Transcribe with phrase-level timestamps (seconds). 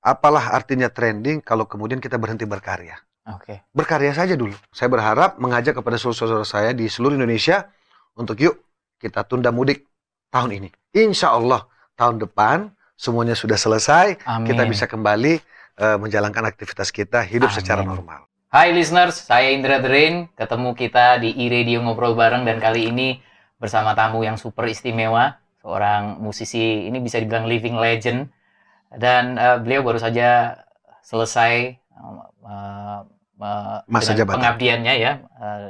[0.00, 2.96] apalah artinya trending kalau kemudian kita berhenti berkarya.
[3.28, 3.62] Oke.
[3.76, 4.56] Berkarya saja dulu.
[4.72, 7.68] Saya berharap mengajak kepada seluruh saudara saya di seluruh Indonesia
[8.16, 8.56] untuk yuk
[8.96, 9.86] kita tunda mudik
[10.32, 10.68] tahun ini.
[10.96, 14.48] Insya Allah tahun depan semuanya sudah selesai, Amin.
[14.50, 15.40] kita bisa kembali
[15.78, 17.58] eh, menjalankan aktivitas kita hidup Amin.
[17.60, 18.26] secara normal.
[18.50, 20.26] Hai listeners, saya Indra Drain.
[20.34, 23.22] Ketemu kita di iRadio Ngobrol Bareng dan kali ini
[23.62, 28.26] bersama tamu yang super istimewa, seorang musisi ini bisa dibilang living legend
[28.94, 30.58] dan eh, beliau baru saja
[31.06, 33.00] selesai eh,
[33.40, 34.38] eh, Masa jabatan.
[34.38, 35.68] pengabdiannya ya eh,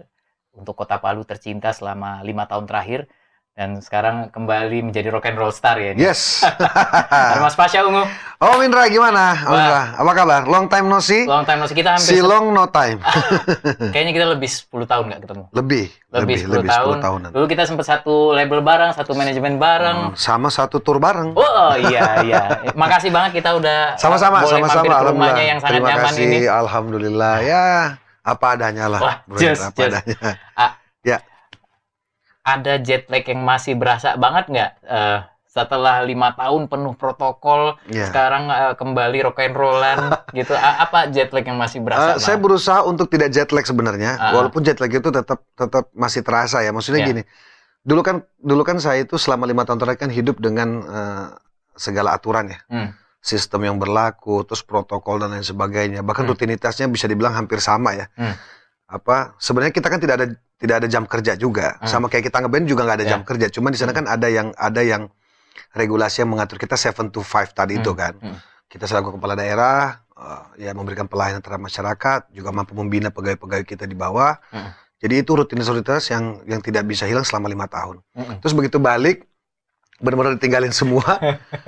[0.57, 3.07] untuk Kota Palu tercinta selama lima tahun terakhir
[3.55, 5.93] dan sekarang kembali menjadi rock and roll star ya.
[5.93, 6.01] ini.
[6.01, 6.41] Yes.
[7.45, 8.09] Mas Pasha Ungu,
[8.41, 9.37] Om Indra gimana?
[9.45, 9.53] Wah.
[9.53, 10.41] Indra, apa kabar?
[10.49, 11.29] Long time no see.
[11.29, 11.77] long time no see.
[11.77, 12.97] kita hampir Si long no time.
[13.93, 15.45] kayaknya kita lebih 10 tahun nggak ketemu.
[15.53, 16.97] Lebih, Lebih, 10 tahun.
[16.97, 17.31] 10 tahunan.
[17.37, 20.17] Dulu kita sempat satu label bareng, satu manajemen bareng.
[20.17, 21.37] Hmm, Sama satu tour bareng.
[21.37, 22.43] Oh, oh, iya iya.
[22.81, 24.89] Makasih banget kita udah Sama-sama, sama-sama.
[24.89, 25.45] rumahnya Alhamdulillah.
[25.45, 26.25] yang sangat Terima nyaman kasih.
[26.25, 26.41] ini.
[26.49, 27.35] Alhamdulillah.
[27.45, 27.65] Ya,
[28.25, 29.01] apa adanya lah.
[29.05, 29.95] Wah, Bro, just, apa just.
[30.01, 30.17] adanya.
[32.41, 35.19] Ada jet lag yang masih berasa banget nggak eh,
[35.51, 38.07] setelah lima tahun penuh protokol, Ya.
[38.07, 39.99] sekarang eh, kembali rock and rollan
[40.39, 40.55] gitu.
[40.55, 42.23] A- apa jet lag yang masih berasa?
[42.23, 42.45] saya banget?
[42.47, 44.31] berusaha untuk tidak jet lag sebenarnya, Ah.
[44.31, 46.71] walaupun jet lag itu tetap tetap masih terasa ya.
[46.71, 47.09] Maksudnya Ya.
[47.11, 47.23] gini,
[47.83, 51.27] dulu kan dulu kan saya itu selama lima tahun terakhir kan hidup dengan eh,
[51.75, 52.95] segala aturan ya, Hmm.
[53.19, 56.01] sistem yang berlaku, terus protokol dan lain sebagainya.
[56.01, 56.31] Bahkan Hmm.
[56.31, 58.07] rutinitasnya bisa dibilang hampir sama ya.
[58.15, 58.39] Hmm.
[58.87, 60.27] Apa sebenarnya kita kan tidak ada
[60.61, 61.89] tidak ada jam kerja juga, Hmm.
[61.89, 63.11] sama kayak kita ngeband juga nggak ada Ya.
[63.11, 63.47] jam kerja.
[63.49, 63.99] Cuman di sana Hmm.
[63.99, 65.11] kan ada yang ada yang
[65.73, 67.99] regulasi yang mengatur kita 7 to 5 tadi itu Hmm.
[67.99, 68.39] kan Hmm.
[68.67, 73.85] kita selaku kepala daerah eh, ya memberikan pelayanan terhadap masyarakat juga mampu membina pegawai-pegawai kita
[73.85, 74.71] di bawah Mm.
[74.99, 78.37] jadi itu rutinitas-rutinitas yang yang tidak bisa hilang selama lima tahun Mm-mm.
[78.39, 79.25] terus begitu balik
[79.97, 81.17] benar-benar ditinggalin semua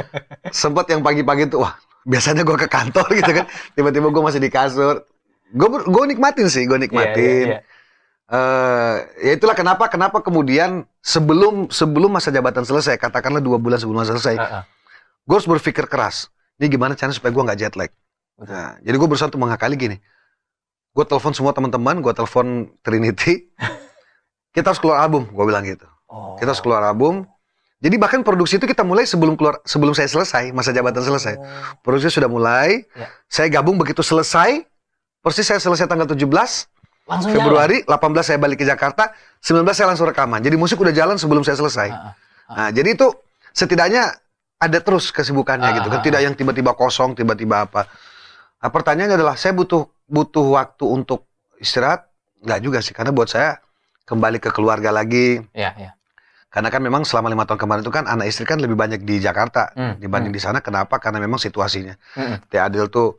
[0.53, 4.51] sempat yang pagi-pagi tuh wah biasanya gue ke kantor gitu kan tiba-tiba gue masih di
[4.51, 5.07] kasur
[5.49, 7.72] gue gue nikmatin sih gue nikmatin Iya, iya, iya.
[8.33, 8.97] Eh
[9.29, 14.17] ya itulah kenapa kenapa kemudian sebelum sebelum masa jabatan selesai katakanlah dua bulan sebelum masa
[14.17, 14.63] selesai Heeh.
[15.29, 16.33] gue harus berpikir keras.
[16.57, 17.93] Ini gimana caranya supaya gue nggak jet lag.
[18.39, 18.55] Betul.
[18.55, 19.97] Nah, jadi gue berusaha untuk mengakali gini.
[20.93, 23.53] Gue telepon semua teman-teman, gue telepon Trinity.
[24.55, 25.85] kita harus keluar album, gue bilang gitu.
[26.09, 26.37] Oh.
[26.41, 27.25] Kita harus keluar album.
[27.83, 31.35] Jadi bahkan produksi itu kita mulai sebelum keluar sebelum saya selesai masa jabatan selesai.
[31.37, 31.45] Oh.
[31.83, 32.87] Produksi sudah mulai.
[32.95, 33.11] Ya.
[33.27, 34.63] Saya gabung begitu selesai.
[35.23, 36.23] Persis saya selesai tanggal 17
[37.13, 37.45] Langsung jalan?
[37.45, 39.13] Februari, 18 saya balik ke Jakarta,
[39.45, 40.41] 19 saya langsung rekaman.
[40.41, 41.89] Jadi musik udah jalan sebelum saya selesai.
[41.93, 42.13] Heeh.
[42.53, 43.13] Nah, jadi itu
[43.53, 44.17] setidaknya
[44.57, 47.85] ada terus kesibukannya Ah, gitu kan, tidak yang tiba-tiba kosong, tiba-tiba apa.
[48.63, 51.29] Nah, pertanyaannya adalah saya butuh butuh waktu untuk
[51.59, 52.09] istirahat?
[52.43, 53.59] Enggak juga sih, karena buat saya
[54.07, 55.43] kembali ke keluarga lagi.
[55.55, 55.93] Iya, iya.
[56.53, 59.17] Karena kan memang selama lima tahun kemarin itu kan anak istri kan lebih banyak di
[59.25, 60.61] Jakarta Hmm, dibanding di sana.
[60.61, 61.01] Kenapa?
[61.01, 61.97] Karena memang situasinya.
[62.13, 62.45] Mm-mm.
[62.53, 63.17] Teh Adil tuh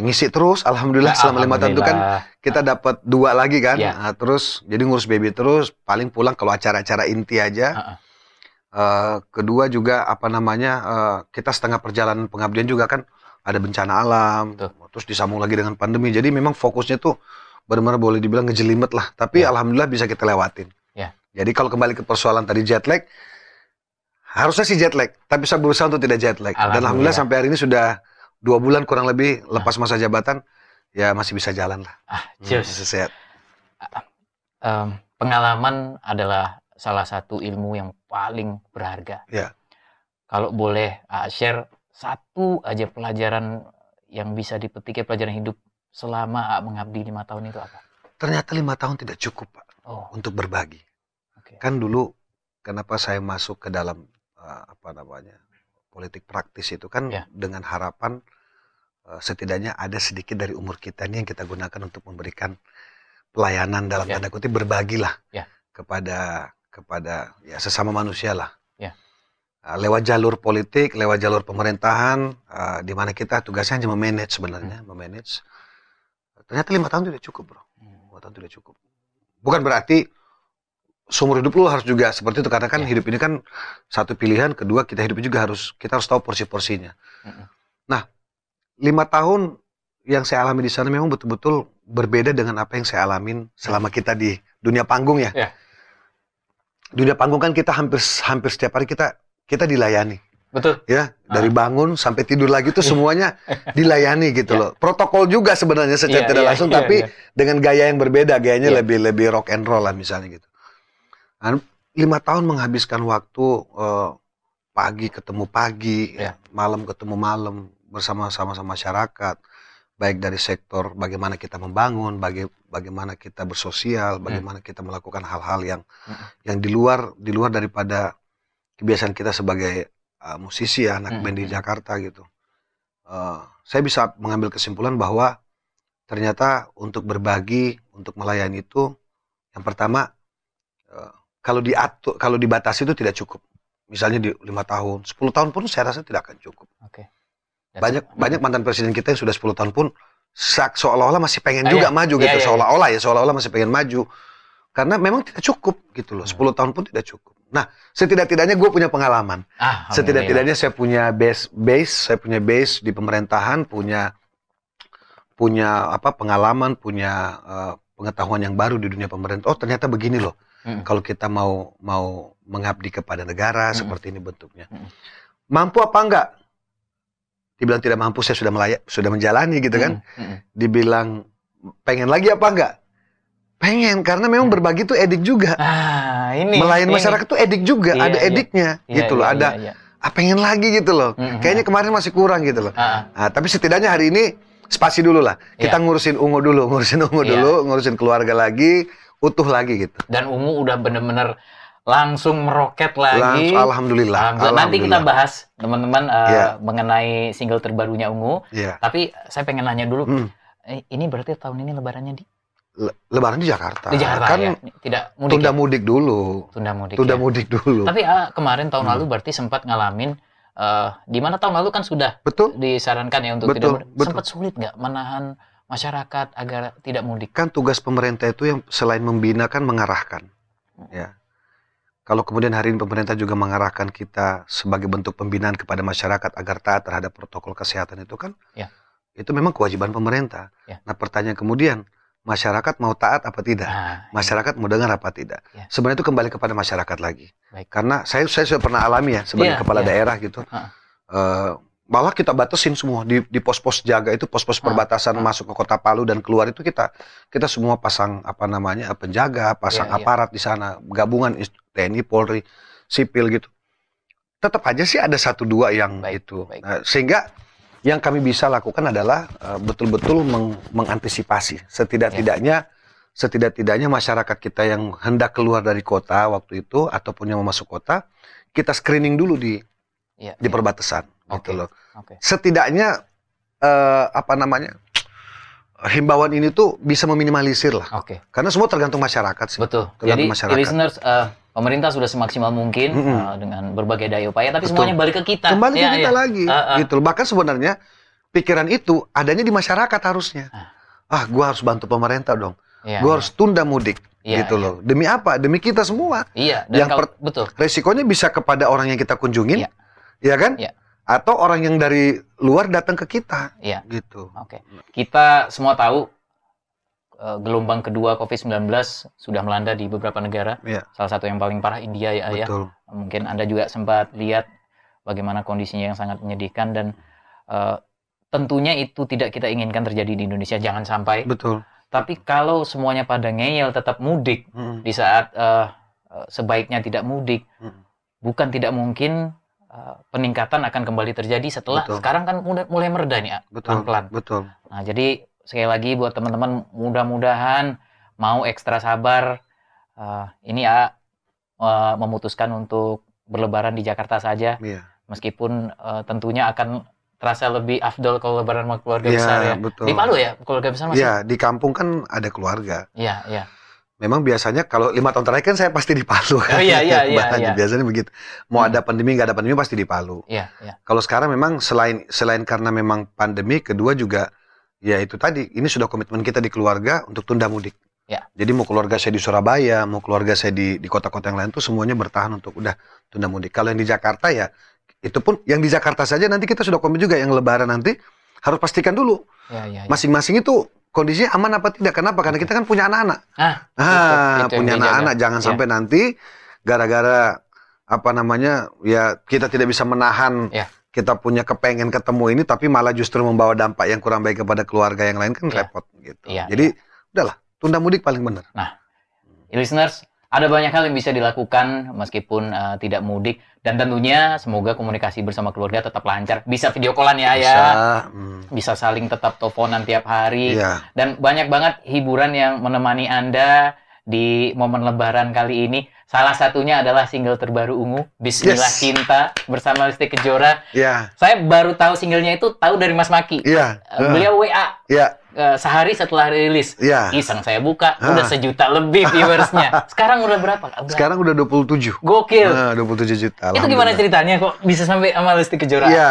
[0.00, 1.96] ngisi terus, alhamdulillah selama lima tahun itu kan
[2.40, 3.76] kita dapat dua lagi kan.
[3.76, 3.92] Iya.
[3.92, 7.68] Nah, terus jadi ngurus baby terus, paling pulang kalau acara-acara inti aja.
[7.76, 7.96] Heeh.
[8.72, 13.04] Eh, kedua juga apa namanya eh, kita setengah perjalanan pengabdian juga kan
[13.44, 14.70] ada bencana alam, Betul.
[14.96, 16.08] terus disambung lagi dengan pandemi.
[16.08, 17.20] Jadi memang fokusnya tuh
[17.68, 19.12] benar-benar boleh dibilang ngejelimet lah.
[19.12, 19.52] Tapi Ya.
[19.52, 20.72] alhamdulillah bisa kita lewatin.
[20.96, 21.12] Ya.
[21.36, 23.04] Jadi kalau kembali ke persoalan tadi jet lag,
[24.32, 26.56] harusnya sih jet lag, tapi saya berusaha untuk tidak jet lag.
[26.56, 26.80] Dan Alhamdulillah.
[26.80, 28.00] alhamdulillah sampai hari ini sudah
[28.42, 30.42] dua bulan kurang lebih lepas masa jabatan,
[30.92, 31.94] ya masih bisa jalan lah.
[32.10, 32.66] Ah, Hmm, cheers.
[32.68, 33.10] masih sehat.
[34.62, 34.88] Em,
[35.18, 39.26] pengalaman adalah salah satu ilmu yang paling berharga.
[39.30, 39.54] Ya.
[40.30, 43.62] Kalau boleh ah, share satu aja pelajaran
[44.08, 45.56] yang bisa dipetik ya pelajaran hidup
[45.92, 47.78] selama ah, mengabdi lima tahun itu apa?
[48.18, 50.78] Ternyata lima tahun tidak cukup pak Oh, untuk berbagi.
[51.34, 51.58] oke.
[51.58, 52.14] kan dulu
[52.62, 54.06] kenapa saya masuk ke dalam
[54.38, 55.34] uh, apa namanya
[55.92, 57.28] politik praktis itu kan Ya.
[57.28, 58.24] dengan harapan
[59.04, 62.56] uh, setidaknya ada sedikit dari umur kita ini yang kita gunakan untuk memberikan
[63.30, 64.16] pelayanan dalam Ya.
[64.16, 65.44] tanda kutip berbagilah Ya.
[65.76, 68.96] kepada kepada ya sesama manusia lah Ya.
[69.60, 74.80] Uh, lewat jalur politik lewat jalur pemerintahan uh, di mana kita tugasnya hanya memanage sebenarnya
[74.88, 75.44] memanage
[76.48, 78.08] ternyata lima tahun tidak cukup bro Hmm.
[78.08, 78.74] lima tahun tidak cukup
[79.44, 80.08] bukan berarti
[81.12, 82.88] seumur hidup lu harus juga seperti itu karena kan Ya.
[82.88, 83.32] hidup ini kan
[83.86, 86.96] satu pilihan kedua kita hidup juga harus kita harus tahu porsi-porsinya
[87.84, 88.08] nah
[88.80, 89.60] lima tahun
[90.02, 94.16] yang saya alami di sana memang betul-betul berbeda dengan apa yang saya alamin selama kita
[94.16, 95.52] di dunia panggung ya Ya.
[96.90, 100.20] dunia panggung kan kita hampir hampir setiap hari kita kita dilayani
[100.52, 100.84] Betul.
[100.84, 101.54] ya dari Ah.
[101.64, 103.40] bangun sampai tidur lagi tuh semuanya
[103.78, 104.60] dilayani gitu Ya.
[104.60, 107.06] loh protokol juga sebenarnya secara Iya, tidak iya, langsung iya, tapi iya.
[107.32, 108.78] dengan gaya yang berbeda gayanya Iya.
[108.84, 110.44] lebih lebih rock and roll lah misalnya gitu
[111.92, 113.46] lima tahun menghabiskan waktu
[113.76, 114.10] eh,
[114.72, 116.38] pagi ketemu pagi Iya.
[116.54, 117.56] malam ketemu malam
[117.92, 119.36] bersama-sama sama masyarakat,
[120.00, 125.82] baik dari sektor bagaimana kita membangun, baga- bagaimana kita bersosial, bagaimana kita melakukan hal-hal yang
[126.08, 126.16] Mm.
[126.48, 128.16] yang di luar di luar daripada
[128.80, 129.92] kebiasaan kita sebagai
[130.24, 131.52] uh, musisi ya, anak Mm, band di mm.
[131.52, 132.24] Jakarta gitu.
[133.04, 135.36] Uh, saya bisa mengambil kesimpulan bahwa
[136.08, 138.96] ternyata untuk berbagi, untuk melayani itu
[139.52, 140.08] yang pertama
[140.88, 141.12] uh,
[141.42, 143.42] kalau diatur, kalau dibatasi itu tidak cukup.
[143.90, 146.64] Misalnya di lima tahun, 10 tahun pun saya rasa tidak akan cukup.
[146.80, 147.10] Oke.
[147.74, 148.16] That's Banyak it.
[148.16, 149.86] banyak mantan presiden kita yang sudah 10 tahun pun
[150.32, 151.92] seolah-olah masih pengen Ah, juga iya.
[151.92, 152.46] maju Iya, gitu, iya, iya.
[152.48, 154.08] seolah-olah ya, seolah-olah masih pengen maju.
[154.72, 156.32] Karena memang tidak cukup gitu loh, Hmm.
[156.32, 157.36] 10 tahun pun tidak cukup.
[157.52, 159.44] Nah, setidak-tidaknya gue punya pengalaman.
[159.60, 164.16] Ah, Setidak-tidaknya saya punya base base, saya punya base di pemerintahan, punya
[165.36, 167.12] punya apa pengalaman, punya
[167.44, 169.52] eh, pengetahuan yang baru di dunia pemerintah.
[169.52, 170.32] Oh, ternyata begini loh.
[170.62, 170.80] Mm.
[170.82, 172.04] Kalau kita mau mau
[172.42, 173.78] mengabdi kepada negara Mm-mm.
[173.78, 174.66] seperti ini bentuknya.
[174.68, 174.86] Mm-mm.
[175.48, 176.26] Mampu apa enggak?
[177.54, 180.02] Dibilang tidak mampu, saya sudah melaya, sudah menjalani gitu kan.
[180.14, 181.08] Mm, mm, Dibilang
[181.82, 182.72] pengen lagi apa enggak?
[183.56, 184.54] Pengen karena memang Hmm.
[184.58, 185.54] berbagi itu edik juga.
[185.54, 186.58] Ah, ini.
[186.58, 186.96] Melayani ini.
[186.98, 188.26] masyarakat tuh edik juga, Iya, ada iya.
[188.26, 189.22] ediknya Iya, gitu loh.
[189.22, 189.72] iya, Ada iya, iya.
[189.98, 191.14] ah pengen lagi gitu loh.
[191.14, 192.74] Mm, mm, Kayaknya kemarin masih kurang gitu loh.
[192.74, 194.34] Ah, Nah, tapi setidaknya hari ini
[194.66, 195.38] spasi dulu lah.
[195.54, 195.84] Kita Iya.
[195.86, 197.38] ngurusin ungu dulu, ngurusin ungu Iya.
[197.38, 198.90] dulu, ngurusin keluarga lagi,
[199.22, 199.94] utuh lagi gitu.
[200.06, 201.38] dan Ungu udah bener-bener
[201.82, 203.18] langsung meroket lagi.
[203.50, 204.20] Langsung alhamdulillah.
[204.20, 204.54] Alhamdulillah.
[204.54, 206.46] Nanti kita bahas teman-teman eh, Iya.
[206.58, 208.46] mengenai single terbarunya Ungu.
[208.50, 208.78] Iya.
[208.78, 210.26] Tapi saya pengen nanya dulu, Hmm.
[210.62, 212.22] eh, ini berarti tahun ini lebarannya di,
[212.72, 213.90] Le- Lebaran di Jakarta.
[213.90, 214.50] di Jakarta kan ya?
[214.78, 215.52] Tidak mudik tunda ya?
[215.52, 216.22] mudik dulu.
[216.50, 216.96] Tunda mudik.
[216.96, 217.20] Tunda ya?
[217.20, 217.82] mudik dulu.
[217.84, 218.92] Tapi ah, kemarin tahun Hmm.
[218.96, 220.14] lalu berarti sempat ngalamin
[220.52, 222.52] eh di mana tahun lalu kan sudah Betul?
[222.56, 224.04] disarankan ya untuk Betul, tidak betul.
[224.04, 225.34] Sempat sulit nggak menahan
[225.72, 227.32] masyarakat agar tidak mudik?
[227.32, 230.28] Kan tugas pemerintah itu yang selain membina kan mengarahkan.
[230.92, 231.16] Ya.
[232.04, 236.82] Kalau kemudian hari ini pemerintah juga mengarahkan kita sebagai bentuk pembinaan kepada masyarakat agar taat
[236.84, 238.68] terhadap protokol kesehatan itu kan, Ya.
[239.16, 240.50] itu memang kewajiban pemerintah.
[240.66, 240.82] Ya.
[240.82, 241.86] Nah pertanyaan kemudian,
[242.26, 243.70] masyarakat mau taat apa tidak?
[243.70, 245.46] Nah, Masyarakat mau dengar apa tidak?
[245.54, 245.70] Ya.
[245.70, 247.30] Sebenarnya itu kembali kepada masyarakat lagi.
[247.54, 247.70] Baik.
[247.70, 249.88] Karena saya saya sudah pernah alami ya sebagai Iya, kepala iya.
[249.88, 250.42] daerah gitu.
[250.50, 250.60] Ha.
[251.92, 255.20] Malah kita batasin semua di di pos-pos jaga itu pos-pos Ha, perbatasan ha.
[255.20, 256.88] masuk ke kota Palu dan keluar itu kita
[257.28, 260.02] kita semua pasang apa namanya penjaga, pasang Iya, iya.
[260.02, 261.36] aparat di sana, gabungan
[261.76, 262.40] TNI, Polri,
[262.88, 263.48] sipil gitu.
[264.40, 266.38] Tetap aja sih ada satu dua yang Baik, itu.
[266.50, 266.62] baik.
[266.64, 267.18] Nah, sehingga
[267.84, 272.66] yang kami bisa lakukan adalah eh, betul-betul meng- mengantisipasi setidak-tidaknya
[273.12, 278.08] setidak-tidaknya masyarakat kita yang hendak keluar dari kota waktu itu ataupun yang mau masuk kota
[278.56, 279.60] kita screening dulu di
[280.22, 280.52] Iya, di iya.
[280.54, 281.50] perbatasan Oke.
[281.50, 281.68] gitu loh.
[281.94, 282.16] Oke.
[282.18, 283.04] Setidaknya
[283.58, 284.76] eh, apa namanya?
[285.82, 287.90] himbauan ini tuh bisa meminimalisir lah.
[287.98, 288.22] Oke.
[288.30, 289.58] Karena semua tergantung masyarakat sih.
[289.58, 289.90] Betul.
[289.98, 290.58] Tergantung Jadi masyarakat.
[290.62, 293.18] listeners eh, pemerintah sudah semaksimal mungkin Mm-mm.
[293.18, 294.78] eh, dengan berbagai daya upaya tapi Betul.
[294.78, 295.50] semuanya balik ke kita.
[295.50, 296.14] Kembali ke Ya, kita ya.
[296.14, 296.78] lagi Ah, ah.
[296.78, 297.02] gitu.
[297.02, 297.72] Bahkan sebenarnya
[298.30, 300.46] pikiran itu adanya di masyarakat harusnya.
[300.54, 300.70] Ah.
[301.10, 302.54] Ah, gua harus bantu pemerintah dong.
[302.86, 303.14] Iya, gua iya.
[303.18, 304.62] harus tunda mudik Iya, gitu iya.
[304.62, 304.74] loh.
[304.86, 305.34] Demi apa?
[305.34, 306.30] Demi kita semua.
[306.30, 307.46] Iya, dan Yang kalau betul.
[307.58, 309.70] Resikonya bisa kepada orang yang kita kunjungin, Iya.
[310.22, 310.54] ya kan?
[310.62, 310.70] Iya.
[311.02, 313.82] Atau orang yang dari luar datang ke kita, Iya.
[313.90, 314.30] gitu.
[314.38, 314.62] Oke.
[314.90, 316.06] Kita semua tahu
[317.18, 318.66] eh, gelombang kedua COVID-19
[319.14, 320.58] sudah melanda di beberapa negara.
[320.62, 320.82] Iya.
[320.90, 322.46] Salah satu yang paling parah India ya, ya.
[322.46, 322.70] Betul.
[322.90, 324.46] Mungkin Anda juga sempat lihat
[325.02, 326.86] bagaimana kondisinya yang sangat menyedihkan dan
[327.46, 327.76] eh,
[328.30, 330.56] tentunya itu tidak kita inginkan terjadi di Indonesia.
[330.56, 331.26] Jangan sampai.
[331.26, 331.62] Betul.
[331.92, 334.80] Tapi kalau semuanya pada ngeyel tetap mudik Mm.
[334.82, 335.66] di saat eh,
[336.26, 337.74] sebaiknya tidak mudik, Mm.
[338.20, 339.34] bukan tidak mungkin
[340.12, 341.96] peningkatan akan kembali terjadi setelah Betul.
[342.04, 343.80] sekarang kan mulai, mulai mereda nih, ah, Betul.
[343.82, 344.04] pelan-pelan.
[344.12, 344.42] Betul.
[344.68, 347.80] Nah, jadi sekali lagi buat teman-teman mudah-mudahan
[348.16, 349.40] mau ekstra sabar.
[349.92, 350.96] eh, ini ya
[351.60, 354.88] eh, memutuskan untuk berlebaran di Jakarta saja, Iya.
[355.06, 356.88] meskipun eh, tentunya akan
[357.20, 359.54] terasa lebih afdol kalau lebaran sama keluarga Iya, besar ya.
[359.60, 359.86] betul.
[359.86, 361.04] Di Palu ya, keluarga besar masih?
[361.04, 362.88] Iya, di kampung kan ada keluarga.
[362.96, 363.44] Iya, iya.
[364.00, 366.40] Memang biasanya kalau lima tahun terakhir kan saya pasti di Palu.
[366.42, 366.58] kan.
[366.58, 367.52] Oh, iya, iya, iya, iya.
[367.54, 368.10] Biasanya begitu.
[368.50, 368.72] Mau Hmm.
[368.72, 370.26] ada pandemi nggak ada pandemi pasti di Palu.
[370.26, 370.74] Iya, iya.
[370.82, 374.32] Kalau sekarang memang selain selain karena memang pandemi, kedua juga
[374.82, 377.78] ya itu tadi ini sudah komitmen kita di keluarga untuk tunda mudik.
[378.10, 378.26] Ya.
[378.34, 381.62] Jadi mau keluarga saya di Surabaya, mau keluarga saya di di kota-kota yang lain tuh
[381.62, 382.74] semuanya bertahan untuk udah
[383.06, 383.54] tunda mudik.
[383.54, 384.50] Kalau yang di Jakarta ya
[384.98, 387.94] itu pun yang di Jakarta saja nanti kita sudah komit juga yang Lebaran nanti
[388.42, 389.80] harus pastikan dulu Iya, iya.
[389.86, 389.90] iya.
[389.90, 391.96] masing-masing itu kondisinya aman apa tidak.
[391.96, 392.20] Kenapa?
[392.20, 393.18] Karena kita kan punya anak-anak.
[393.34, 395.46] Ah, Ah, itu- itu yang punya anak-anak jangan Iya.
[395.48, 396.02] sampai nanti
[396.62, 397.40] gara-gara
[397.82, 398.52] apa namanya
[398.84, 400.68] ya kita tidak bisa menahan Iya.
[400.92, 405.08] kita punya kepengen ketemu ini tapi malah justru membawa dampak yang kurang baik kepada keluarga
[405.08, 405.56] yang lain kan Iya.
[405.66, 406.24] repot gitu.
[406.28, 406.76] Iya, Jadi
[407.10, 408.44] udahlah tunda mudik paling benar.
[409.52, 415.20] listeners, ada banyak hal yang bisa dilakukan meskipun uh, tidak mudik dan tentunya semoga komunikasi
[415.20, 416.40] bersama keluarga tetap lancar.
[416.48, 417.56] Bisa video callan ya Bisa, ya.
[418.08, 420.88] hmm, Bisa saling tetap teleponan tiap hari iya.
[420.96, 425.80] dan banyak banget hiburan yang menemani Anda di momen lebaran kali ini.
[426.08, 428.84] Salah satunya adalah single terbaru Ungu, Bismillah Yes.
[428.84, 430.60] Cinta bersama Lesti Kejora.
[430.76, 433.40] Iya, Saya baru tahu singlenya itu tahu dari Mas Maki.
[433.48, 433.80] iya.
[433.88, 436.74] Uh, Beliau WA Iya, uh, sehari setelah rilis.
[436.76, 437.08] iya.
[437.10, 438.12] Iseng saya buka, Ah.
[438.12, 439.84] udah sejuta lebih viewersnya.
[439.86, 440.64] Sekarang udah berapa?
[440.80, 441.98] Udah Sekarang udah 27.
[441.98, 442.48] gokil.
[442.48, 443.52] Nah, 27 juta.
[443.52, 445.86] itu gimana ceritanya kok bisa sampai sama Lesti Kejora?
[445.86, 446.10] Iya,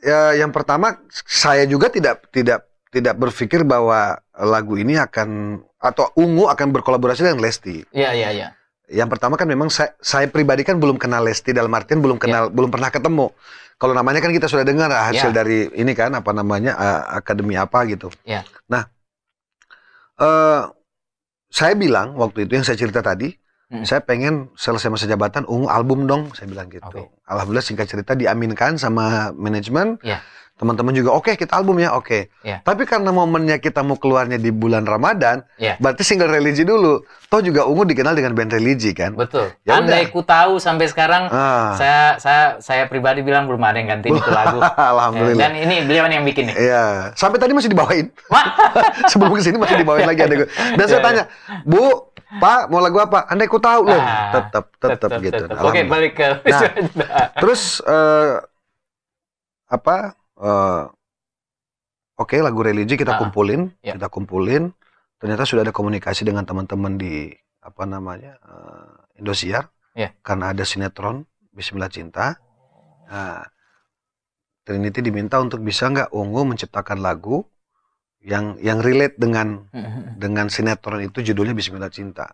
[0.00, 6.46] ya, yang pertama saya juga tidak tidak tidak berpikir bahwa lagu ini akan atau Ungu
[6.46, 7.86] akan berkolaborasi dengan Lesti.
[7.90, 8.48] Iya, iya, iya.
[8.90, 12.50] Yang pertama kan memang saya, saya pribadi kan belum kenal Lesti dalam artian belum kenal
[12.50, 13.30] belum pernah ketemu.
[13.80, 15.36] Kalau namanya kan kita sudah dengar ah, hasil Ya.
[15.40, 18.12] dari ini kan apa namanya ah, akademi apa gitu.
[18.22, 18.44] Ya.
[18.68, 18.84] Nah,
[20.20, 20.62] eh
[21.50, 23.34] saya bilang waktu itu yang saya cerita tadi,
[23.70, 23.86] Mm.
[23.86, 26.82] saya pengen selesai masa jabatan ungu album dong, saya bilang gitu.
[26.90, 27.06] Oke.
[27.22, 29.94] Alhamdulillah singkat cerita diaminkan sama manajemen.
[30.02, 30.20] Ya.
[30.60, 32.28] Teman-teman juga oke kita album ya, oke.
[32.44, 32.60] Ya.
[32.60, 35.80] Tapi karena momennya kita mau keluarnya di bulan Ramadan, Ya.
[35.80, 37.00] berarti single religi dulu.
[37.26, 39.16] Toh juga ungu dikenal dengan band religi kan.
[39.16, 39.56] Betul.
[39.64, 41.72] Ya Andai ku tahu sampai sekarang Ah.
[41.74, 44.60] saya saya saya pribadi bilang belum ada yang gantiin itu lagu.
[44.92, 45.40] Alhamdulillah.
[45.40, 46.56] Dan ini beliau yang bikin nih.
[46.60, 46.84] Iya,
[47.16, 48.12] sampai tadi masih dibawain.
[49.10, 50.44] Sebelum ke sini masih dibawain lagi adekku.
[50.76, 51.06] Dan Ya, saya ya.
[51.08, 51.22] tanya,
[51.64, 53.24] Bu, Pak, mau lagu apa?
[53.26, 53.96] Andai ku tahu loh.
[53.96, 55.40] Ah, Tetap, tetap gitu.
[55.40, 55.56] tetep.
[55.56, 56.68] Oke, balik ke Nah.
[57.40, 58.34] Terus eh,
[59.66, 60.18] apa?
[60.40, 60.84] Eh,
[62.20, 63.96] Oke, lagu religi kita Ah, kumpulin, ya.
[63.96, 64.76] kita kumpulin.
[65.16, 67.32] Ternyata sudah ada komunikasi dengan teman-teman di
[67.64, 70.12] apa namanya eh, Indosiar, Ya.
[70.20, 72.36] karena ada sinetron Bismillah Cinta.
[73.08, 73.42] Nah,
[74.64, 77.42] Trinity diminta untuk bisa nggak Ungu menciptakan lagu
[78.20, 79.64] yang yang relate dengan
[80.20, 82.28] dengan sinetron itu judulnya Bismillah Cinta.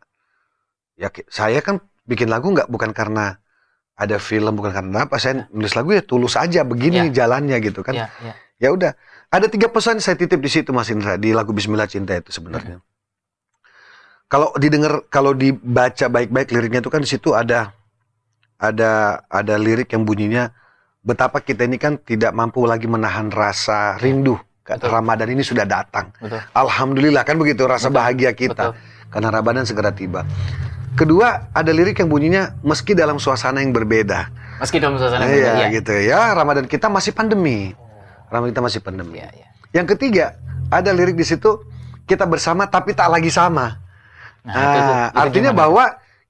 [0.98, 3.38] Ya saya kan bikin lagu nggak bukan karena
[3.96, 7.96] ada film bukan karena apa saya nulis lagu ya tulus aja begini jalannya gitu kan.
[7.96, 8.32] Ya, ya.
[8.56, 8.92] Ya udah
[9.32, 12.84] ada tiga pesan saya titip di situ Mas Indra di lagu Bismillah Cinta itu sebenarnya.
[14.28, 17.72] Kalau didengar kalau dibaca baik-baik liriknya itu kan di situ ada
[18.60, 20.52] ada ada lirik yang bunyinya
[21.04, 24.36] betapa kita ini kan tidak mampu lagi menahan rasa rindu.
[24.66, 24.90] Betul.
[24.90, 26.10] Ramadan ini sudah datang.
[26.18, 26.42] Betul.
[26.50, 27.98] Alhamdulillah kan begitu rasa Betul.
[28.02, 29.10] bahagia kita Betul.
[29.14, 30.26] karena Ramadan segera tiba.
[30.96, 34.32] Kedua, ada lirik yang bunyinya meski dalam suasana yang berbeda.
[34.56, 35.66] Meski dalam suasana Nah, berbeda, iya, ya.
[35.68, 36.20] gitu ya.
[36.32, 37.76] Ramadan kita masih pandemi.
[38.32, 39.20] Ramadan kita masih pandemi.
[39.20, 39.48] Iya, iya.
[39.76, 40.40] Yang ketiga,
[40.72, 41.60] ada lirik di situ
[42.08, 43.76] kita bersama tapi tak lagi sama.
[44.40, 45.60] Nah, itu tuh, Ah, itu artinya gimana?
[45.60, 45.84] bahwa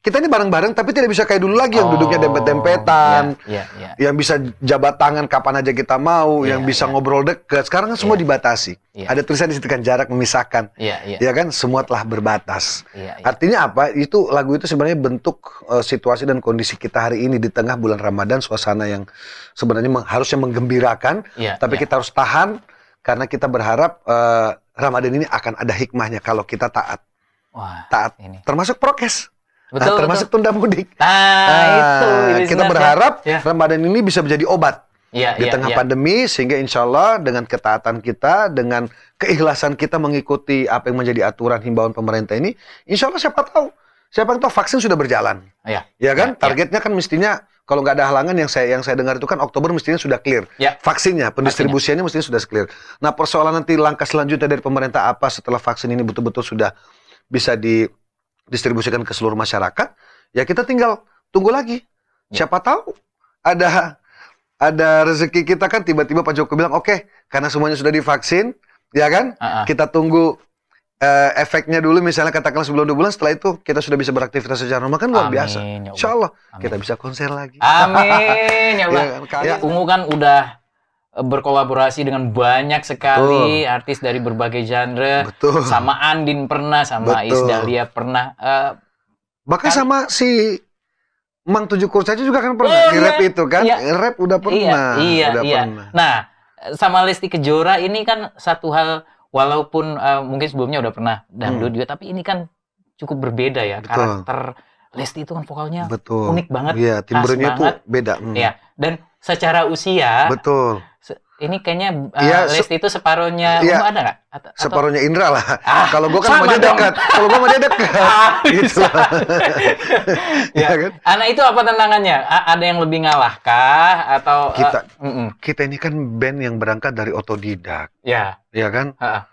[0.07, 3.91] kita ini bareng-bareng tapi tidak bisa kayak dulu lagi yang Oh, duduknya dempet-dempetan, Iya, iya.
[3.99, 6.95] yang bisa jabat tangan kapan aja kita mau, Iya, yang bisa iya.
[6.95, 7.67] ngobrol deket.
[7.67, 8.23] Sekarang kan semua Iya.
[8.23, 8.73] dibatasi.
[8.95, 9.07] Iya.
[9.11, 10.71] Ada tulisan di situ kan jarak memisahkan.
[10.79, 11.19] Iya, iya.
[11.19, 12.87] Ya kan semua telah berbatas.
[12.91, 13.25] Iya, iya.
[13.27, 13.91] Artinya apa?
[13.91, 17.99] Itu lagu itu sebenarnya bentuk eh, situasi dan kondisi kita hari ini di tengah bulan
[17.99, 19.11] Ramadan, suasana yang
[19.53, 21.83] sebenarnya meng- harusnya menggembirakan, Iya, tapi iya.
[21.83, 22.63] kita harus tahan
[23.01, 27.03] karena kita berharap eh, Ramadan ini akan ada hikmahnya kalau kita taat,
[27.51, 28.39] Wah, taat, ini.
[28.43, 29.35] termasuk prokes,
[29.67, 30.87] Nah, Betul, termasuk tunda mudik.
[30.89, 31.03] betul.
[31.03, 32.55] Nah, Ah, itu.
[32.55, 33.43] kita berharap ya.
[33.43, 35.77] Ramadan ini bisa menjadi obat Iya, di iya, tengah iya.
[35.77, 41.59] pandemi sehingga insya Allah dengan ketaatan kita, dengan keikhlasan kita mengikuti apa yang menjadi aturan
[41.59, 42.55] himbauan pemerintah ini,
[42.85, 43.75] insya Allah siapa tahu,
[44.07, 45.83] siapa tahu vaksin sudah berjalan, Iya.
[45.99, 46.29] ya kan?
[46.31, 46.41] Ya, ya.
[46.47, 47.31] Targetnya kan mestinya
[47.67, 50.47] kalau nggak ada halangan yang saya yang saya dengar itu kan Oktober mestinya sudah clear
[50.63, 50.79] Ya.
[50.79, 52.67] vaksinnya, pendistribusiannya mestinya sudah clear.
[53.03, 56.71] Nah persoalan nanti langkah selanjutnya dari pemerintah apa setelah vaksin ini betul-betul sudah
[57.27, 57.59] bisa
[58.47, 59.89] didistribusikan ke seluruh masyarakat,
[60.33, 61.03] ya kita tinggal
[61.35, 61.83] tunggu lagi.
[62.31, 62.45] Ya.
[62.45, 62.95] Siapa tahu
[63.43, 63.99] ada
[64.57, 68.57] ada rezeki kita kan tiba-tiba Pak Jokowi bilang oke karena semuanya sudah divaksin,
[68.97, 69.37] ya kan?
[69.39, 69.65] Ah, ah.
[69.69, 70.39] Kita tunggu
[71.01, 74.81] eh, efeknya dulu misalnya katakanlah sebelum dua bulan setelah itu kita sudah bisa beraktivitas secara
[74.81, 75.59] normal kan luar Amin, biasa.
[75.61, 75.93] ya Allah.
[75.93, 76.63] Insya Allah Amin.
[76.65, 77.59] kita bisa konser lagi.
[77.61, 79.05] Amin ya Allah.
[79.17, 79.43] Ya kan?
[79.45, 79.55] Ya.
[79.61, 80.56] Ungu kan udah
[81.17, 85.25] berkolaborasi dengan banyak sekali artis dari berbagai genre.
[85.25, 85.65] Betul.
[85.65, 87.33] Sama Andin pernah, sama Betul.
[87.33, 88.37] Isdalia pernah.
[88.37, 88.71] Eh,
[89.47, 90.59] Bahkan Kan- sama si
[91.47, 93.05] Mang Tujuh Kurcaci juga kan Oh, pernah di iya.
[93.07, 93.77] rap itu kan, Iya.
[93.95, 95.61] rap udah pernah, iya, udah iya.
[95.63, 95.87] pernah.
[95.95, 96.15] Nah,
[96.75, 101.87] sama Lesti Kejora ini kan satu hal walaupun eh, mungkin sebelumnya udah pernah dangdut juga,
[101.87, 102.51] tapi ini kan
[102.99, 103.87] cukup berbeda ya Hmm.
[103.87, 103.95] Betul.
[103.95, 104.39] karakter
[104.97, 106.33] Lesti itu kan vokalnya Betul.
[106.33, 106.75] unik banget.
[106.75, 108.17] Iya, timbrenya tuh beda.
[108.19, 108.35] hmm.
[108.35, 110.79] Ya, dan secara usia Betul.
[111.37, 113.77] ini kayaknya eh, Iya, se- Lesti itu separohnya Iya.
[113.77, 114.17] Ungu ada nggak?
[114.33, 115.45] Atau- Separuhnya Indra lah.
[115.61, 116.95] Ah, Kalau gua kan sama dia dekat.
[116.97, 117.93] Kalau gua sama dia dekat.
[118.01, 118.81] Ah, gitu.
[120.57, 120.73] Ya.
[120.73, 120.91] Iya kan?
[121.05, 122.17] Anak itu apa tantangannya?
[122.25, 125.29] A- ada yang lebih ngalah kah atau eh, Kita mm-mm.
[125.37, 128.97] kita ini kan band yang berangkat dari otodidak, ya, ya kan?
[128.97, 129.29] Ha-ha.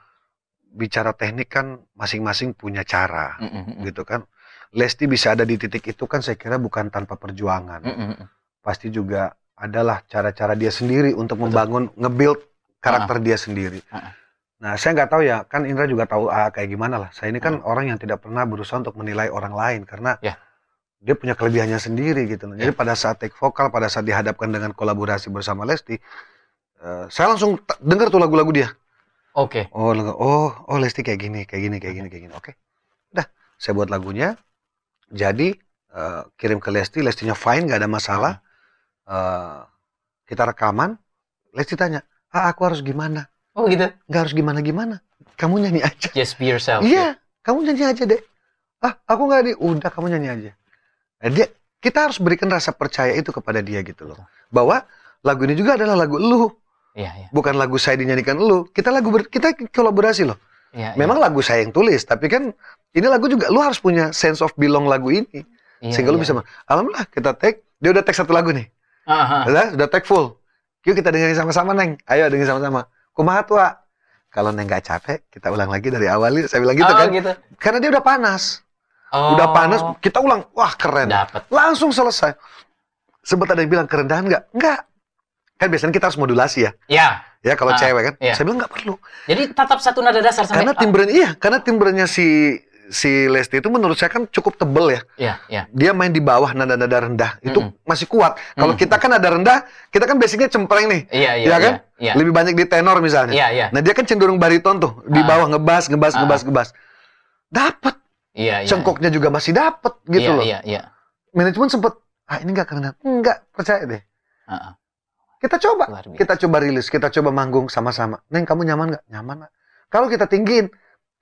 [0.74, 3.86] Bicara teknik kan masing-masing punya cara, mm-mm.
[3.86, 4.26] gitu kan.
[4.74, 7.80] Lesti bisa ada di titik itu kan saya kira bukan tanpa perjuangan.
[7.80, 8.28] Mm, mm, mm.
[8.60, 11.44] Pasti juga adalah cara-cara dia sendiri untuk Betul.
[11.48, 12.40] membangun nge-build
[12.84, 13.80] karakter dia sendiri.
[13.88, 14.12] Ah.
[14.60, 17.10] Nah, saya nggak tahu ya, kan Indra juga tahu ah, kayak gimana lah.
[17.16, 17.72] Saya ini kan Ah.
[17.72, 20.36] orang yang tidak pernah berusaha untuk menilai orang lain karena Ya.
[21.00, 22.48] dia punya kelebihannya sendiri gitu.
[22.48, 22.56] loh.
[22.60, 25.96] Jadi pada saat take vokal, pada saat dihadapkan dengan kolaborasi bersama Lesti,
[26.80, 28.70] eh, saya langsung t- dengar tuh lagu-lagu dia.
[29.36, 29.68] Oke.
[29.72, 32.34] Oh, lagu- oh, oh Lesti kayak gini, kayak gini, kayak gini, kayak gini.
[32.36, 32.52] Oke,
[33.12, 34.36] udah, saya buat lagunya.
[35.08, 35.56] Jadi
[35.94, 38.34] eh, kirim ke Lesti, Lestinya fine, nggak ada masalah.
[39.04, 39.60] Eh,
[40.24, 40.96] kita rekaman,
[41.54, 42.02] Lesti tanya,
[42.34, 43.28] ah aku harus gimana?
[43.54, 43.86] Oh gitu.
[44.10, 45.04] Nggak harus gimana-gimana.
[45.38, 46.10] Kamu nyanyi aja.
[46.16, 46.82] Just be yourself.
[46.82, 48.22] Iya, kamu nyanyi aja deh.
[48.82, 49.52] Ah, aku nggak di.
[49.60, 50.52] Udah, kamu nyanyi aja.
[51.22, 51.46] Nah, dia,
[51.78, 54.18] kita harus berikan rasa percaya itu kepada dia gitu loh.
[54.50, 54.88] Bahwa
[55.22, 56.50] lagu ini juga adalah lagu lu,
[56.98, 57.28] Iya, iya.
[57.30, 58.66] bukan lagu saya dinyanyikan lu.
[58.72, 60.40] Kita lagu ber- kita kolaborasi loh.
[60.74, 62.50] Iya, Memang lagu saya yang tulis, tapi kan
[62.98, 65.46] ini lagu juga lu harus punya sense of belong lagu ini.
[65.86, 66.26] iya, Sehingga lu iya.
[66.26, 66.32] bisa,
[66.66, 68.66] alhamdulillah kita take, dia udah take satu lagu nih.
[69.04, 69.44] Ah, ah.
[69.48, 70.40] Udah, udah take full.
[70.84, 71.96] Yuk kita dengerin sama-sama, Neng.
[72.08, 72.88] Ayo dengerin sama-sama.
[73.16, 73.68] Kumaha tua.
[74.34, 76.34] Kalau Neng nggak capek, kita ulang lagi dari awal.
[76.50, 77.08] Saya bilang gitu oh, kan.
[77.14, 77.32] gitu.
[77.62, 78.64] Karena dia udah panas.
[79.14, 80.42] Oh, Udah panas, kita ulang.
[80.58, 81.06] Wah, keren.
[81.14, 81.46] Dapat.
[81.54, 82.34] Langsung selesai.
[83.22, 84.44] Sempat ada yang bilang kerendahan nggak?
[84.58, 84.80] Nggak.
[85.62, 86.72] Kan biasanya kita harus modulasi ya.
[86.90, 87.08] Ya.
[87.46, 88.14] Ya kalau Ah, cewek kan.
[88.18, 88.34] iya.
[88.34, 88.96] Saya bilang nggak perlu.
[89.30, 92.58] Jadi tetap satu nada dasar sampai Karena timbrenya iya, karena timbrenya si
[92.94, 95.02] si Lesti itu menurut saya kan cukup tebel ya.
[95.18, 95.62] Iya, iya.
[95.74, 97.74] Dia main di bawah nada-nada rendah itu Mm-mm.
[97.84, 98.38] masih kuat.
[98.54, 98.80] Kalau Mm.
[98.80, 101.02] kita kan nada rendah, kita kan basicnya cempreng nih.
[101.10, 101.74] Iya, iya, Iya kan?
[101.98, 102.14] Iya.
[102.14, 103.34] Lebih banyak di tenor misalnya.
[103.34, 103.66] Iya, iya.
[103.74, 105.26] Nah dia kan cenderung bariton tuh di Ah.
[105.26, 106.20] bawah ngebas, ngebas, Ah.
[106.22, 106.70] ngebas, ngebas.
[107.50, 107.96] Dapat,
[108.38, 108.70] Iya, iya.
[108.70, 110.44] cengkoknya juga masih dapat gitu iya, loh.
[110.46, 110.82] Iya, iya.
[111.34, 111.94] Manajemen sempet,
[112.30, 114.02] ah ini nggak keren, enggak percaya deh.
[114.46, 114.78] Ah.
[115.38, 118.24] Kita coba, kita coba rilis, kita coba manggung sama-sama.
[118.32, 119.04] Neng kamu nyaman nggak?
[119.12, 119.38] Nyaman?
[119.92, 120.72] Kalau kita tinggiin,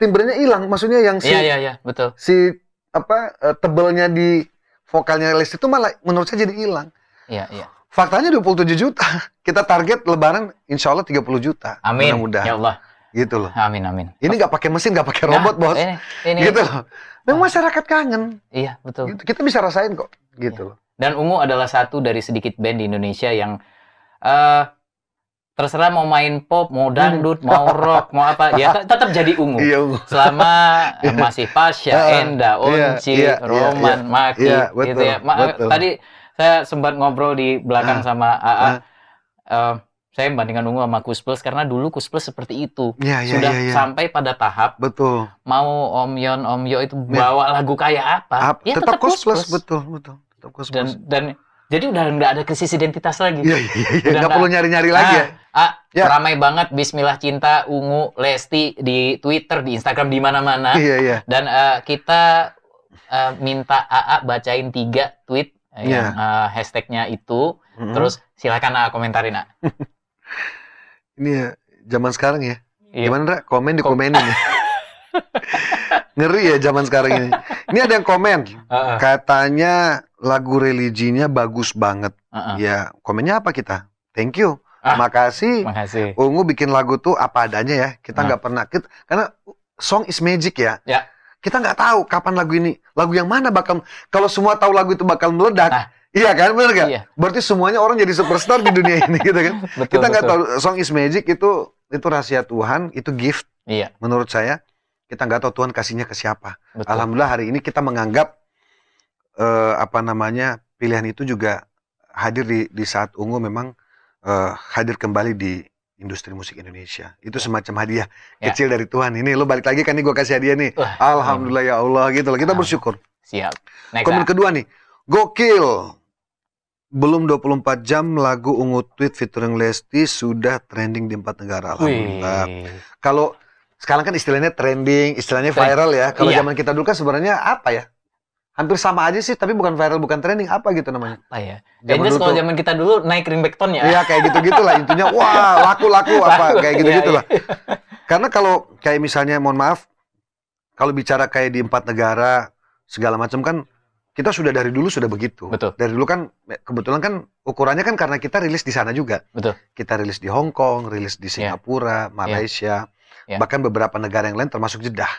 [0.02, 0.66] timbrenya hilang.
[0.66, 2.18] Maksudnya yang si Iya, iya, iya, betul.
[2.18, 2.58] si
[2.90, 4.42] apa eh, tebelnya di
[4.90, 6.90] vokalnya Lesti itu malah menurut saya jadi hilang.
[7.30, 7.66] Iya, iya.
[7.94, 9.06] Faktanya 27 juta.
[9.46, 11.78] Kita target lebaran insya Allah 30 juta.
[11.86, 12.18] Amin.
[12.18, 12.48] Mudah-mudahan.
[12.50, 12.76] Ya Allah.
[13.12, 13.52] Gitu loh.
[13.54, 14.08] Amin, amin.
[14.24, 15.76] Ini nggak pakai mesin, nggak pakai Nah, robot, Bos.
[15.76, 15.96] Ini,
[16.32, 16.40] ini.
[16.48, 16.88] Gitu loh.
[17.28, 18.40] Memang masyarakat kangen.
[18.50, 19.12] Iya, betul.
[19.12, 19.22] Gitu.
[19.28, 20.16] Kita bisa rasain kok.
[20.40, 20.76] Gitu loh.
[20.96, 23.60] Dan Ungu adalah satu dari sedikit band di Indonesia yang
[24.24, 24.64] eh
[25.52, 29.60] terserah mau main pop, mau dangdut, mau rock, mau apa, ya te- tetap jadi Ungu.
[29.60, 29.68] Hmm.
[29.68, 29.98] Iya, Ungu.
[30.06, 30.52] Selama
[31.06, 31.14] Iya.
[31.14, 35.18] masih Pasha, Enda, iya, Onci, iya, iya, Roman, Maki, Iya, gitu betul, ya.
[35.22, 35.68] Ma- betul.
[35.68, 35.90] Tadi
[36.34, 38.58] saya sempat ngobrol di belakang Ah, sama AA.
[38.58, 38.76] ah.
[39.44, 39.76] Eh,
[40.12, 42.96] saya bandingkan Ungu sama Kus Plus karena dulu Kus Plus seperti itu.
[42.98, 43.72] Iya, iya, Sudah iya.
[43.72, 45.28] sampai pada tahap Betul.
[45.44, 45.68] mau
[46.02, 49.24] Om Yon, Om Yo itu bawa lagu kayak apa, Ap- ya tetap tetap kos Kus
[49.24, 49.48] plus, Plus.
[49.56, 50.16] betul, betul.
[50.42, 51.24] Tetap Dan dan
[51.72, 53.42] jadi udah nggak ada krisis identitas lagi.
[53.42, 54.12] Iya, iya, iya.
[54.20, 55.26] Nggak perlu nyari-nyari lagi ya.
[55.52, 56.08] Ah, Ya.
[56.08, 60.76] ramai banget Bismillah Cinta, Ungu, Lesti di Twitter, di Instagram, di mana-mana.
[60.76, 61.18] Iya, iya.
[61.28, 62.56] Dan eh, kita
[63.08, 65.88] eh, minta AA bacain tiga tweet Iya.
[65.88, 67.56] yang eh, hashtagnya itu.
[67.80, 67.92] Mm-mm.
[67.92, 69.44] Terus silakan AA komentarin A.
[71.20, 71.48] Ini ya,
[71.88, 72.56] zaman sekarang ya.
[72.92, 73.08] Iya.
[73.08, 73.38] Gimana, Ra?
[73.44, 74.36] Komen di Kom- komenin ya.
[76.20, 77.30] Ngeri ya zaman sekarang ini.
[77.72, 78.40] Ini ada yang komen.
[78.48, 82.14] Heeh, Katanya lagu religinya bagus banget.
[82.30, 82.56] heeh.
[82.62, 83.90] Ya, komennya apa kita?
[84.14, 84.62] Thank you.
[84.80, 84.96] Ah.
[84.96, 85.66] Makasih.
[85.66, 86.14] Makasih.
[86.16, 87.90] Ungu bikin lagu tuh apa adanya ya.
[88.00, 88.26] Kita Ah.
[88.30, 88.64] nggak pernah.
[88.66, 89.34] Kita, karena
[89.76, 90.78] song is magic ya.
[90.86, 91.10] Ya.
[91.38, 93.82] Kita nggak tahu kapan lagu ini, lagu yang mana bakal.
[94.08, 95.86] Kalau semua tahu lagu itu bakal meledak, Nah.
[96.14, 96.88] iya kan, benar nggak?
[96.88, 97.02] Iya.
[97.14, 99.56] Berarti semuanya orang jadi superstar di dunia ini, gitu kan?
[99.82, 101.50] Betul, Kita nggak tahu song is magic itu
[101.90, 104.62] itu rahasia Tuhan, itu gift Iya, menurut saya.
[105.06, 106.56] Kita nggak tahu Tuhan kasihnya ke siapa.
[106.72, 106.88] betul.
[106.88, 108.41] Alhamdulillah hari ini kita menganggap
[109.42, 111.66] eh, apa namanya pilihan itu juga
[112.14, 113.74] hadir di di saat ungu memang
[114.22, 115.66] eh, hadir kembali di
[115.98, 117.14] industri musik Indonesia.
[117.20, 117.46] Itu Ya.
[117.46, 118.50] semacam hadiah Ya.
[118.50, 119.14] kecil dari Tuhan.
[119.14, 120.74] Ini lo balik lagi kan nih gue kasih hadiah nih.
[120.74, 122.38] Wah, Alhamdulillah ya Allah gitu loh.
[122.38, 122.58] Kita Ah.
[122.58, 122.98] bersyukur.
[123.22, 123.54] Siap.
[123.94, 124.66] Next, Komen kedua nih.
[125.06, 125.98] Gokil.
[126.92, 131.80] Belum 24 jam lagu Ungu Tweet featuring Lesti sudah trending di empat negara.
[131.80, 132.44] Alhamdulillah.
[132.46, 132.68] Wih.
[133.00, 133.32] Kalau
[133.80, 136.12] sekarang kan istilahnya trending, istilahnya viral ya.
[136.12, 136.44] Kalau Iya.
[136.44, 137.84] zaman kita dulu kan sebenarnya apa ya?
[138.52, 140.52] Hampir sama aja sih, tapi bukan viral, bukan trending.
[140.52, 141.24] Apa gitu namanya?
[141.32, 141.58] Apa ya?
[141.80, 143.84] Dulu kalau zaman kita dulu naik ringback tone ya.
[143.88, 145.08] Iya kayak gitu-gitu lah intinya.
[145.16, 147.18] Wah laku-laku apa Laku, kayak iya, gitu-gitu iya.
[147.18, 147.24] lah.
[148.12, 149.88] Karena kalau kayak misalnya, mohon maaf,
[150.76, 152.52] kalau bicara kayak di empat negara
[152.92, 153.64] segala macam kan
[154.12, 155.48] kita sudah dari dulu sudah begitu.
[155.48, 155.72] Betul.
[155.80, 157.14] Dari dulu kan kebetulan kan
[157.48, 159.24] ukurannya kan karena kita rilis di sana juga.
[159.32, 159.56] Betul.
[159.72, 162.92] Kita rilis di Hong Kong, rilis di Singapura, Malaysia,
[163.32, 163.40] Iya.
[163.40, 165.12] bahkan beberapa negara yang lain termasuk Jeddah.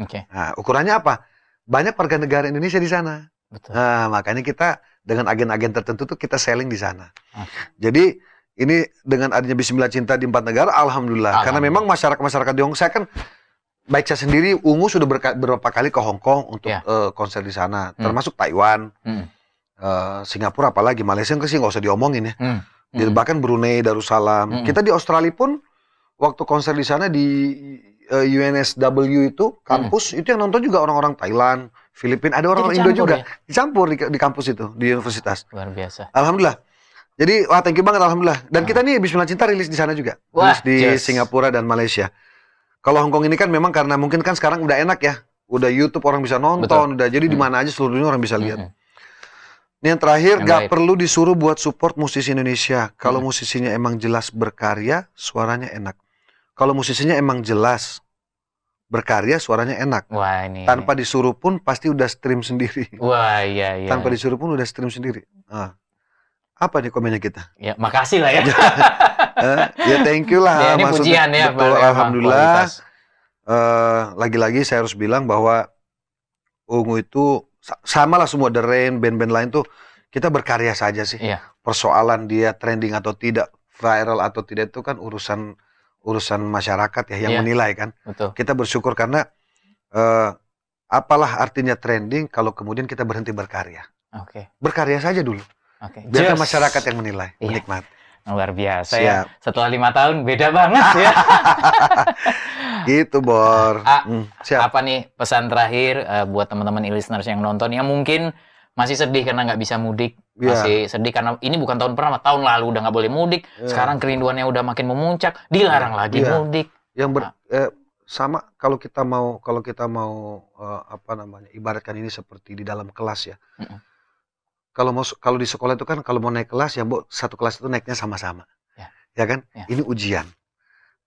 [0.00, 1.28] Oke, Nah, ukurannya apa?
[1.70, 3.30] Banyak warga negara Indonesia di sana.
[3.46, 3.74] betul.
[3.74, 7.10] Nah, makanya kita dengan agen-agen tertentu tuh kita selling di sana.
[7.34, 7.50] Oke.
[7.78, 8.04] Jadi
[8.56, 11.30] ini dengan adanya Bismillah Cinta di empat negara, alhamdulillah.
[11.40, 11.82] Karena Alhamdulillah.
[11.82, 13.06] memang masyarakat-masyarakat di Hong saya kan
[13.86, 16.82] baik saya sendiri Ungu sudah beberapa kali ke Hong Kong untuk Ya.
[16.84, 18.06] eh, konser di sana, Hmm.
[18.06, 19.26] termasuk Taiwan, Hmm.
[19.78, 22.34] eh, Singapura apalagi Malaysia kan sih nggak usah diomongin ya.
[22.38, 22.58] Hmm.
[22.90, 23.10] Hmm.
[23.10, 24.46] Bahkan Brunei, Darussalam.
[24.52, 24.62] Hmm.
[24.62, 25.58] Kita di Australia pun
[26.18, 27.26] waktu konser di sana di
[28.10, 28.98] eh, UNSW
[29.30, 33.22] itu kampus itu yang nonton juga orang-orang Thailand, Filipina, ada orang-orang Indo juga.
[33.22, 35.46] campur Dicampur di, di kampus itu di universitas.
[35.46, 35.54] ya?
[35.54, 36.02] Luar biasa.
[36.10, 36.56] Alhamdulillah.
[37.14, 38.40] Jadi wah thank you banget alhamdulillah.
[38.48, 40.16] Dan kita nih Bismillah Cinta rilis di sana juga.
[40.32, 41.04] Wah, rilis di just.
[41.04, 42.08] Singapura dan Malaysia.
[42.80, 45.14] Kalau Hong Kong ini kan memang karena mungkin kan sekarang udah enak ya.
[45.44, 47.44] Udah YouTube orang bisa nonton, udah jadi di Hmm.
[47.44, 48.56] mana aja seluruh dunia orang bisa lihat.
[48.56, 48.72] Hmm.
[49.80, 50.70] Ini yang terakhir, Yang gak baik.
[50.72, 52.92] perlu disuruh buat support musisi Indonesia.
[52.96, 53.28] Kalau Hmm.
[53.28, 55.96] musisinya emang jelas berkarya, suaranya enak.
[56.54, 58.04] Kalau musisinya emang jelas
[58.90, 60.10] berkarya, suaranya enak.
[60.10, 60.66] Wah ini.
[60.66, 62.90] Tanpa disuruh pun pasti udah stream sendiri.
[62.98, 63.88] Wah iya iya.
[63.88, 65.24] Tanpa disuruh pun udah stream sendiri.
[65.46, 65.78] Ah.
[66.60, 67.54] Apa nih komennya kita?
[67.56, 68.42] Ya makasih lah ya.
[69.40, 69.56] Eh,
[69.88, 70.60] ya thank you lah.
[70.60, 71.00] Ya, ini maksudnya.
[71.00, 71.46] pujian ya.
[71.48, 72.60] Betul, emang alhamdulillah.
[73.48, 75.64] Eh, lagi-lagi saya harus bilang bahwa
[76.68, 79.64] Ungu itu sa- sama lah semua The Rain, band-band lain tuh
[80.12, 81.16] kita berkarya saja sih.
[81.18, 81.40] Iya.
[81.64, 85.56] Persoalan dia trending atau tidak, viral atau tidak itu kan urusan
[86.00, 87.40] urusan masyarakat ya yang Iya.
[87.42, 87.90] menilai kan.
[88.02, 88.32] Betul.
[88.32, 89.26] Kita bersyukur karena
[89.90, 90.30] eh,
[90.86, 93.82] apalah artinya trending kalau kemudian kita berhenti berkarya.
[94.16, 94.50] Oke.
[94.58, 95.42] Berkarya saja dulu.
[95.80, 96.02] Oke.
[96.06, 96.44] Biarkan Just.
[96.46, 97.48] masyarakat yang menilai, Iya.
[97.50, 97.90] menikmati.
[98.28, 99.24] Luar biasa ya.
[99.24, 99.26] Siap.
[99.40, 101.12] Setelah lima tahun beda banget ya.
[102.88, 103.80] Gitu, Bor.
[103.84, 104.70] Ah, Hmm, siap.
[104.70, 108.32] Apa nih pesan terakhir eh, buat teman-teman listeners yang nonton yang mungkin
[108.74, 110.48] masih sedih karena nggak bisa mudik, Iya.
[110.54, 113.68] masih sedih karena ini bukan tahun pertama, tahun lalu udah nggak boleh mudik, Iya.
[113.68, 116.38] sekarang kerinduannya udah makin memuncak, dilarang lagi Iya.
[116.38, 116.66] mudik.
[116.90, 117.32] yang ber Ah.
[117.48, 117.70] eh,
[118.02, 122.90] sama kalau kita mau kalau kita mau eh, apa namanya ibaratkan ini seperti di dalam
[122.90, 123.78] kelas ya Mm-mm.
[124.72, 127.62] kalau mau kalau di sekolah itu kan kalau mau naik kelas ya bu satu kelas
[127.62, 128.42] itu naiknya sama-sama
[128.74, 128.90] Ya.
[129.14, 129.64] ya kan Ya.
[129.68, 130.26] ini ujian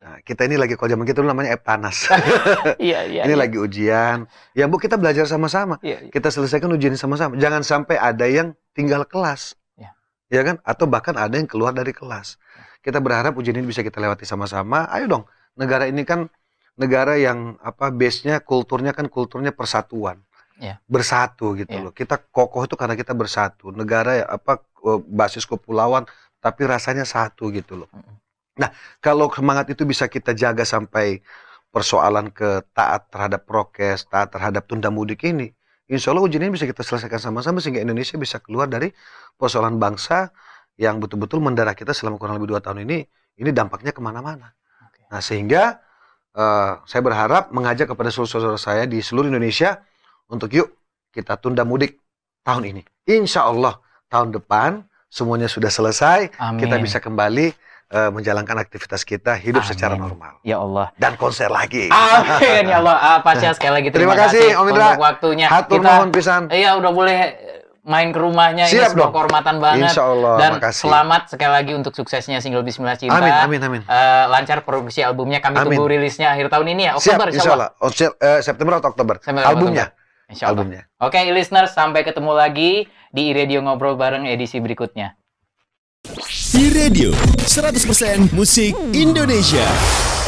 [0.03, 2.11] nah, kita ini lagi kalau zaman kita dulu namanya panas
[2.77, 3.21] Iya iya.
[3.23, 3.39] ini iya.
[3.39, 6.11] lagi ujian ya bu kita belajar sama-sama Iya, iya.
[6.11, 9.95] kita selesaikan ujian ini sama-sama jangan sampai ada yang tinggal kelas Ya.
[10.27, 12.35] ya kan atau bahkan ada yang keluar dari kelas
[12.83, 15.23] kita berharap ujian ini bisa kita lewati sama-sama ayo dong
[15.55, 16.27] negara ini kan
[16.75, 20.19] negara yang apa base-nya kulturnya kan kulturnya persatuan
[20.61, 20.77] Ya.
[20.85, 21.81] bersatu gitu Ya.
[21.81, 26.05] loh kita kokoh itu karena kita bersatu negara ya apa eh, basis kepulauan
[26.37, 28.15] tapi rasanya satu gitu loh Mm-mm.
[28.53, 28.69] Nah
[29.01, 31.21] kalau semangat itu bisa kita jaga sampai
[31.73, 35.49] persoalan ke taat terhadap prokes taat terhadap tunda mudik ini
[35.91, 38.87] Insya Allah ujian ini bisa kita selesaikan sama-sama sehingga Indonesia bisa keluar dari
[39.35, 40.31] persoalan bangsa
[40.79, 43.03] yang betul-betul mendara kita selama kurang lebih dua tahun ini.
[43.35, 44.55] Ini dampaknya ke mana-mana.
[44.87, 45.03] Oke.
[45.11, 45.83] Nah sehingga
[46.33, 49.83] eh, saya berharap mengajak kepada seluruh saudara saya di seluruh Indonesia
[50.31, 50.71] untuk yuk
[51.11, 51.99] kita tunda mudik
[52.47, 52.81] tahun ini.
[53.03, 56.63] Insya Allah tahun depan semuanya sudah selesai, Amin.
[56.63, 57.53] kita bisa kembali
[57.93, 59.69] eh, menjalankan aktivitas kita hidup Amin.
[59.69, 60.89] secara normal Ya Allah.
[60.97, 61.87] dan konser lagi.
[61.87, 62.97] Amin ya Allah.
[62.97, 64.85] Ah, Pasya sekali lagi terima, Terima kasih, Om Indra.
[64.89, 65.47] untuk waktunya.
[65.47, 66.41] Hatur Kita nuhun pisan.
[66.49, 67.17] iya udah boleh
[67.83, 69.13] main ke rumahnya ini Siap sebuah dong.
[69.13, 69.91] kehormatan banget.
[69.91, 70.33] Insya Allah.
[70.39, 70.87] Dan makasih.
[70.87, 73.13] selamat sekali lagi untuk suksesnya single Bismillah Cinta.
[73.13, 73.81] Amin, amin, amin.
[73.83, 75.37] Eh, lancar produksi albumnya.
[75.37, 75.75] Kami Amin.
[75.75, 76.91] tunggu rilisnya akhir tahun ini ya.
[76.95, 77.69] Siap, Oktober insya Allah.
[77.77, 79.19] Oh, siap, eh, September atau Oktober.
[79.19, 79.91] September, Albumnya.
[80.25, 80.63] Insya Allah.
[80.63, 80.81] Albumnya.
[80.97, 82.71] Oke, listeners, sampai ketemu lagi
[83.11, 85.19] di Radio Ngobrol Bareng edisi berikutnya.
[86.53, 87.11] E-Radio
[87.47, 90.22] 100% musik Indonesia.